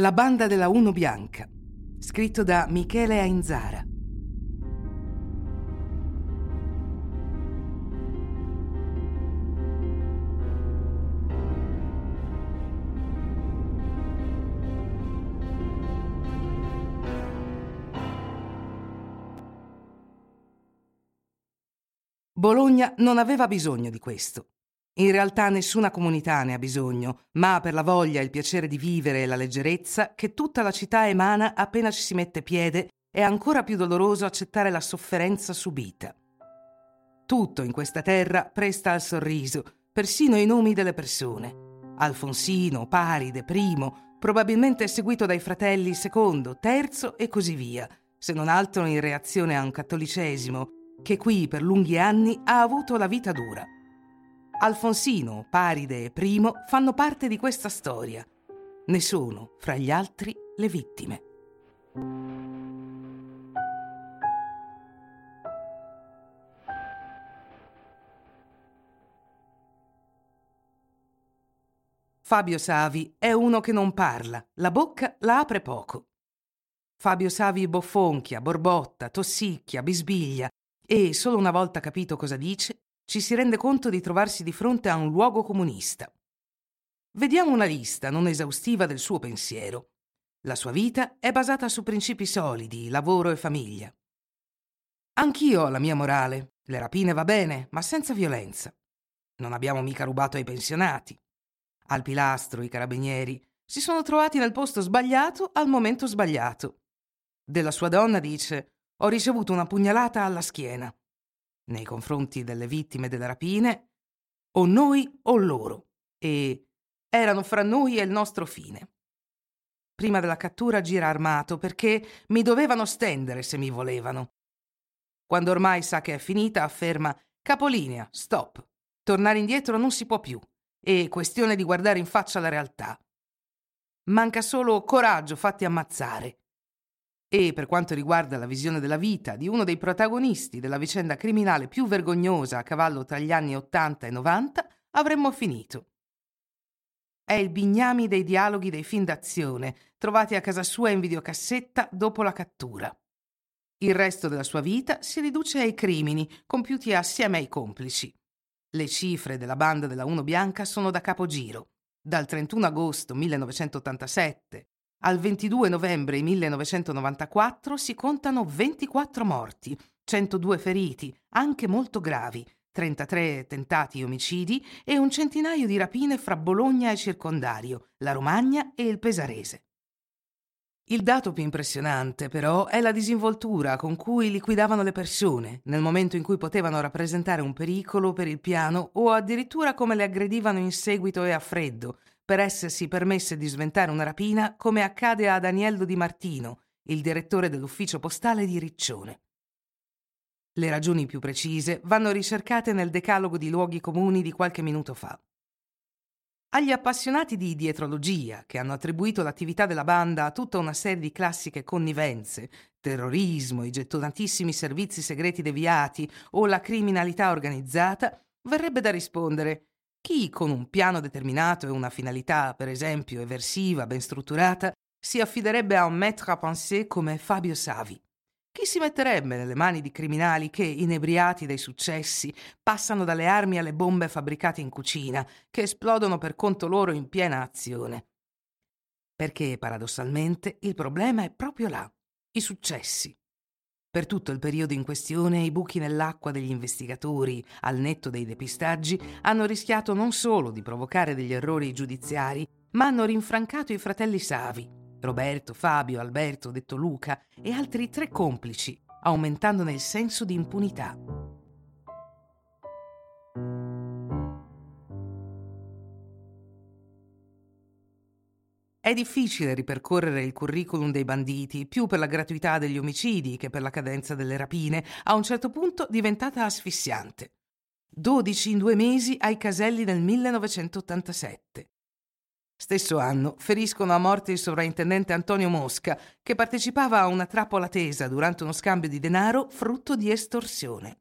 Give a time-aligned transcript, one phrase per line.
[0.00, 1.46] La banda della Uno Bianca,
[1.98, 3.84] scritto da Michele Ainzara.
[22.32, 24.46] Bologna non aveva bisogno di questo.
[25.00, 29.22] In realtà nessuna comunità ne ha bisogno, ma per la voglia, il piacere di vivere
[29.22, 33.62] e la leggerezza che tutta la città emana appena ci si mette piede, è ancora
[33.62, 36.14] più doloroso accettare la sofferenza subita.
[37.24, 41.68] Tutto in questa terra presta al sorriso, persino i nomi delle persone.
[41.96, 47.88] Alfonsino, Paride, Primo, probabilmente seguito dai fratelli secondo, terzo e così via,
[48.18, 50.68] se non altro in reazione a un cattolicesimo
[51.02, 53.66] che qui per lunghi anni ha avuto la vita dura.
[54.62, 58.22] Alfonsino, Paride e Primo fanno parte di questa storia.
[58.86, 61.22] Ne sono, fra gli altri, le vittime.
[72.20, 76.08] Fabio Savi è uno che non parla, la bocca la apre poco.
[76.98, 80.50] Fabio Savi boffonchia, borbotta, tossicchia, bisbiglia,
[80.86, 84.88] e, solo una volta capito cosa dice, ci si rende conto di trovarsi di fronte
[84.88, 86.08] a un luogo comunista.
[87.18, 89.94] Vediamo una lista non esaustiva del suo pensiero.
[90.42, 93.92] La sua vita è basata su principi solidi, lavoro e famiglia.
[95.14, 96.52] Anch'io ho la mia morale.
[96.62, 98.72] Le rapine va bene, ma senza violenza.
[99.38, 101.20] Non abbiamo mica rubato ai pensionati.
[101.86, 106.82] Al pilastro i carabinieri si sono trovati nel posto sbagliato al momento sbagliato.
[107.42, 110.94] Della sua donna dice ho ricevuto una pugnalata alla schiena.
[111.70, 113.90] Nei confronti delle vittime delle rapine,
[114.58, 116.66] o noi o loro, e
[117.08, 118.92] erano fra noi e il nostro fine.
[119.94, 124.34] Prima della cattura gira armato perché mi dovevano stendere se mi volevano.
[125.26, 128.66] Quando ormai sa che è finita, afferma capolinea, stop.
[129.02, 130.40] Tornare indietro non si può più.
[130.80, 132.98] È questione di guardare in faccia la realtà.
[134.10, 136.39] Manca solo coraggio fatti ammazzare.
[137.32, 141.68] E per quanto riguarda la visione della vita di uno dei protagonisti della vicenda criminale
[141.68, 145.90] più vergognosa a cavallo tra gli anni 80 e 90, avremmo finito.
[147.22, 152.24] È il bignami dei dialoghi dei film d'azione, trovati a casa sua in videocassetta dopo
[152.24, 152.92] la cattura.
[153.78, 158.12] Il resto della sua vita si riduce ai crimini compiuti assieme ai complici.
[158.70, 161.68] Le cifre della banda della Uno Bianca sono da capogiro.
[162.02, 164.66] Dal 31 agosto 1987
[165.00, 174.02] al 22 novembre 1994 si contano 24 morti, 102 feriti, anche molto gravi, 33 tentati
[174.02, 179.62] omicidi e un centinaio di rapine fra Bologna e circondario, la Romagna e il Pesarese.
[180.90, 186.16] Il dato più impressionante, però, è la disinvoltura con cui liquidavano le persone nel momento
[186.16, 190.72] in cui potevano rappresentare un pericolo per il piano o addirittura come le aggredivano in
[190.72, 191.98] seguito e a freddo,
[192.30, 197.48] per essersi permesse di sventare una rapina come accade a Daniello Di Martino, il direttore
[197.48, 199.22] dell'ufficio postale di Riccione.
[200.52, 205.20] Le ragioni più precise vanno ricercate nel decalogo di luoghi comuni di qualche minuto fa.
[206.50, 211.10] Agli appassionati di dietrologia, che hanno attribuito l'attività della banda a tutta una serie di
[211.10, 212.48] classiche connivenze,
[212.78, 219.69] terrorismo, i gettonatissimi servizi segreti deviati o la criminalità organizzata, verrebbe da rispondere
[220.00, 225.76] chi con un piano determinato e una finalità, per esempio, eversiva, ben strutturata, si affiderebbe
[225.76, 228.00] a un maître à penser come Fabio Savi?
[228.52, 233.72] Chi si metterebbe nelle mani di criminali che, inebriati dai successi, passano dalle armi alle
[233.72, 238.06] bombe fabbricate in cucina, che esplodono per conto loro in piena azione?
[239.14, 241.90] Perché, paradossalmente, il problema è proprio là,
[242.32, 243.16] i successi.
[243.92, 248.96] Per tutto il periodo in questione i buchi nell'acqua degli investigatori, al netto dei depistaggi,
[249.22, 254.70] hanno rischiato non solo di provocare degli errori giudiziari, ma hanno rinfrancato i fratelli Savi,
[255.00, 261.19] Roberto, Fabio, Alberto, detto Luca, e altri tre complici, aumentandone il senso di impunità.
[268.90, 273.62] È difficile ripercorrere il curriculum dei banditi, più per la gratuità degli omicidi che per
[273.62, 277.34] la cadenza delle rapine, a un certo punto diventata asfissiante.
[277.88, 281.68] 12 in due mesi ai caselli nel 1987.
[282.56, 288.08] Stesso anno feriscono a morte il sovrintendente Antonio Mosca, che partecipava a una trappola tesa
[288.08, 290.98] durante uno scambio di denaro frutto di estorsione.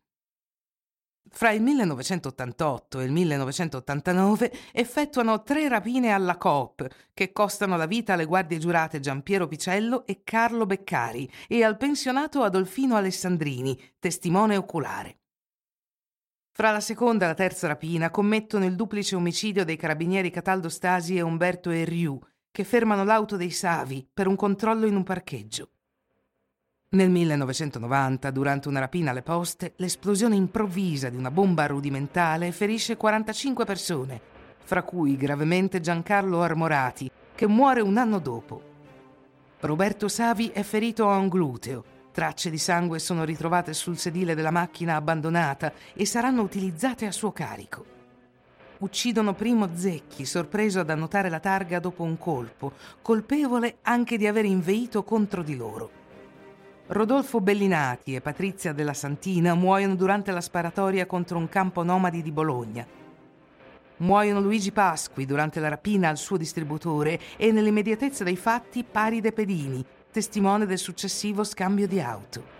[1.31, 8.14] Fra il 1988 e il 1989 effettuano tre rapine alla Coop che costano la vita
[8.14, 15.18] alle guardie giurate Giampiero Picello e Carlo Beccari e al pensionato Adolfino Alessandrini, testimone oculare.
[16.52, 21.16] Fra la seconda e la terza rapina commettono il duplice omicidio dei carabinieri Cataldo Stasi
[21.16, 22.20] e Umberto Erriu,
[22.52, 25.70] che fermano l'auto dei Savi per un controllo in un parcheggio.
[26.91, 33.63] Nel 1990, durante una rapina alle poste, l'esplosione improvvisa di una bomba rudimentale ferisce 45
[33.63, 34.19] persone,
[34.63, 38.62] fra cui gravemente Giancarlo Armorati, che muore un anno dopo.
[39.59, 41.83] Roberto Savi è ferito a un gluteo.
[42.12, 47.31] Tracce di sangue sono ritrovate sul sedile della macchina abbandonata e saranno utilizzate a suo
[47.31, 47.85] carico.
[48.80, 54.45] Uccidono Primo Zecchi, sorpreso ad annotare la targa dopo un colpo, colpevole anche di aver
[54.45, 55.99] inveito contro di loro.
[56.91, 62.31] Rodolfo Bellinati e Patrizia della Santina muoiono durante la sparatoria contro un campo nomadi di
[62.31, 62.83] Bologna.
[63.97, 69.86] Muoiono Luigi Pasqui durante la rapina al suo distributore e nell'immediatezza dei fatti Paride Pedini,
[70.12, 72.58] testimone del successivo scambio di auto.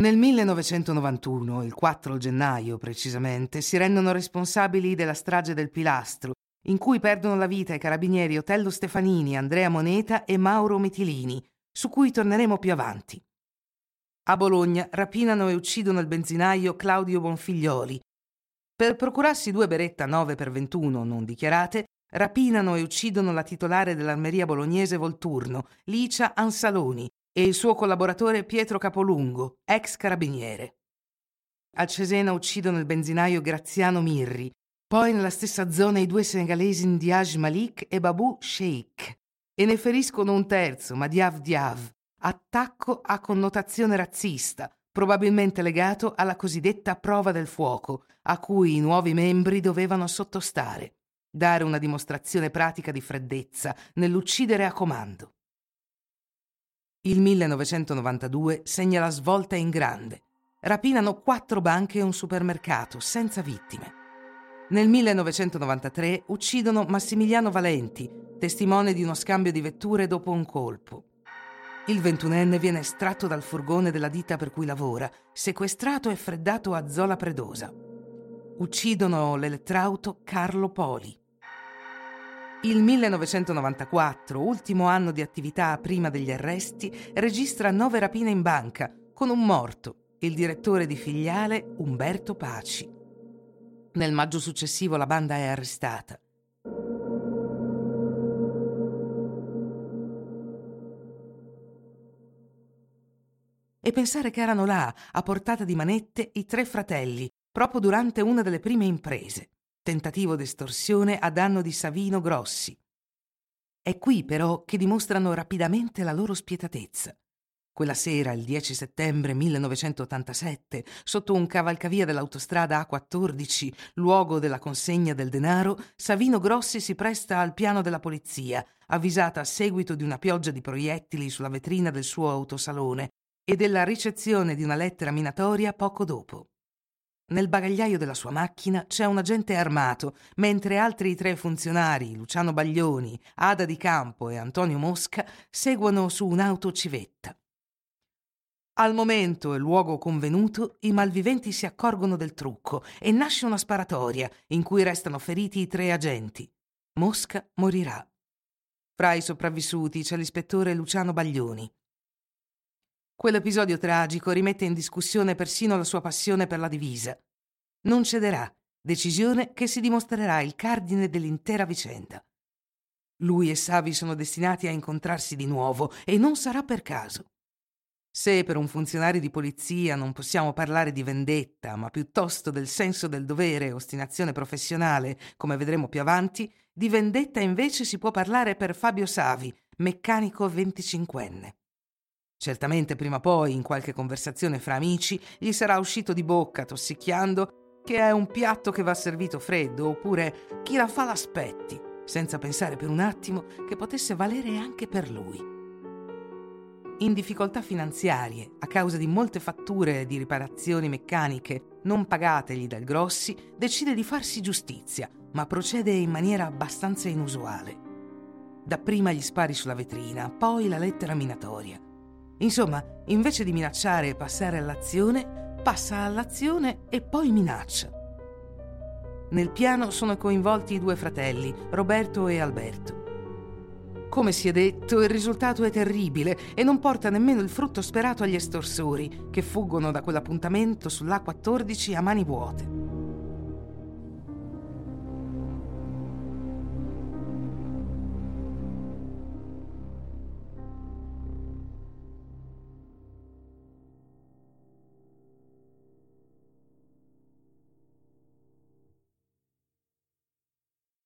[0.00, 6.32] Nel 1991, il 4 gennaio precisamente, si rendono responsabili della strage del Pilastro,
[6.68, 11.90] in cui perdono la vita i carabinieri Otello Stefanini, Andrea Moneta e Mauro Mitilini, su
[11.90, 13.22] cui torneremo più avanti.
[14.30, 18.00] A Bologna rapinano e uccidono il benzinaio Claudio Bonfiglioli.
[18.74, 24.46] Per procurarsi due beretta 9 per 21 non dichiarate, rapinano e uccidono la titolare dell'armeria
[24.46, 27.06] bolognese Volturno, Licia Ansaloni,
[27.40, 30.74] e il suo collaboratore Pietro Capolungo, ex carabiniere.
[31.76, 34.50] A Cesena uccidono il benzinaio Graziano Mirri,
[34.86, 39.18] poi nella stessa zona i due senegalesi Ndiaj Malik e Babu Sheikh,
[39.54, 41.90] e ne feriscono un terzo, Madiav Diav,
[42.20, 49.14] attacco a connotazione razzista, probabilmente legato alla cosiddetta prova del fuoco, a cui i nuovi
[49.14, 50.96] membri dovevano sottostare,
[51.30, 55.36] dare una dimostrazione pratica di freddezza nell'uccidere a comando.
[57.02, 60.20] Il 1992 segna la svolta in grande.
[60.60, 63.94] Rapinano quattro banche e un supermercato senza vittime.
[64.68, 71.04] Nel 1993 uccidono Massimiliano Valenti, testimone di uno scambio di vetture dopo un colpo.
[71.86, 76.86] Il ventunenne viene estratto dal furgone della ditta per cui lavora, sequestrato e freddato a
[76.86, 77.72] Zola Predosa.
[78.58, 81.19] Uccidono l'elettrauto Carlo Poli.
[82.62, 89.30] Il 1994, ultimo anno di attività prima degli arresti, registra nove rapine in banca, con
[89.30, 92.86] un morto, il direttore di filiale Umberto Paci.
[93.92, 96.20] Nel maggio successivo la banda è arrestata.
[103.80, 108.42] E pensare che erano là, a portata di manette, i tre fratelli, proprio durante una
[108.42, 109.48] delle prime imprese
[109.82, 112.76] tentativo d'estorsione a danno di Savino Grossi.
[113.82, 117.16] È qui però che dimostrano rapidamente la loro spietatezza.
[117.72, 125.30] Quella sera, il 10 settembre 1987, sotto un cavalcavia dell'autostrada A14, luogo della consegna del
[125.30, 130.50] denaro, Savino Grossi si presta al piano della polizia, avvisata a seguito di una pioggia
[130.50, 133.08] di proiettili sulla vetrina del suo autosalone
[133.44, 136.50] e della ricezione di una lettera minatoria poco dopo.
[137.30, 143.18] Nel bagagliaio della sua macchina c'è un agente armato, mentre altri tre funzionari, Luciano Baglioni,
[143.36, 147.36] Ada Di Campo e Antonio Mosca, seguono su un'auto civetta.
[148.80, 154.28] Al momento e luogo convenuto, i malviventi si accorgono del trucco e nasce una sparatoria
[154.48, 156.50] in cui restano feriti i tre agenti.
[156.98, 158.04] Mosca morirà.
[158.94, 161.70] Fra i sopravvissuti c'è l'ispettore Luciano Baglioni.
[163.20, 167.14] Quell'episodio tragico rimette in discussione persino la sua passione per la divisa.
[167.82, 168.50] Non cederà,
[168.80, 172.18] decisione che si dimostrerà il cardine dell'intera vicenda.
[173.22, 177.26] Lui e Savi sono destinati a incontrarsi di nuovo e non sarà per caso.
[178.10, 183.06] Se per un funzionario di polizia non possiamo parlare di vendetta, ma piuttosto del senso
[183.06, 188.56] del dovere e ostinazione professionale, come vedremo più avanti, di vendetta invece si può parlare
[188.56, 191.56] per Fabio Savi, meccanico venticinquenne.
[192.42, 197.80] Certamente prima o poi, in qualche conversazione fra amici, gli sarà uscito di bocca, tossicchiando,
[197.84, 202.76] che è un piatto che va servito freddo, oppure chi la fa l'aspetti, senza pensare
[202.76, 205.38] per un attimo che potesse valere anche per lui.
[207.00, 213.36] In difficoltà finanziarie, a causa di molte fatture di riparazioni meccaniche non pagategli dal Grossi,
[213.54, 217.88] decide di farsi giustizia, ma procede in maniera abbastanza inusuale
[218.64, 221.89] Dapprima gli spari sulla vetrina, poi la lettera minatoria.
[222.40, 227.90] Insomma, invece di minacciare e passare all'azione, passa all'azione e poi minaccia.
[229.30, 232.98] Nel piano sono coinvolti i due fratelli, Roberto e Alberto.
[234.08, 238.22] Come si è detto, il risultato è terribile e non porta nemmeno il frutto sperato
[238.24, 242.79] agli estorsori, che fuggono da quell'appuntamento sull'A14 a mani vuote.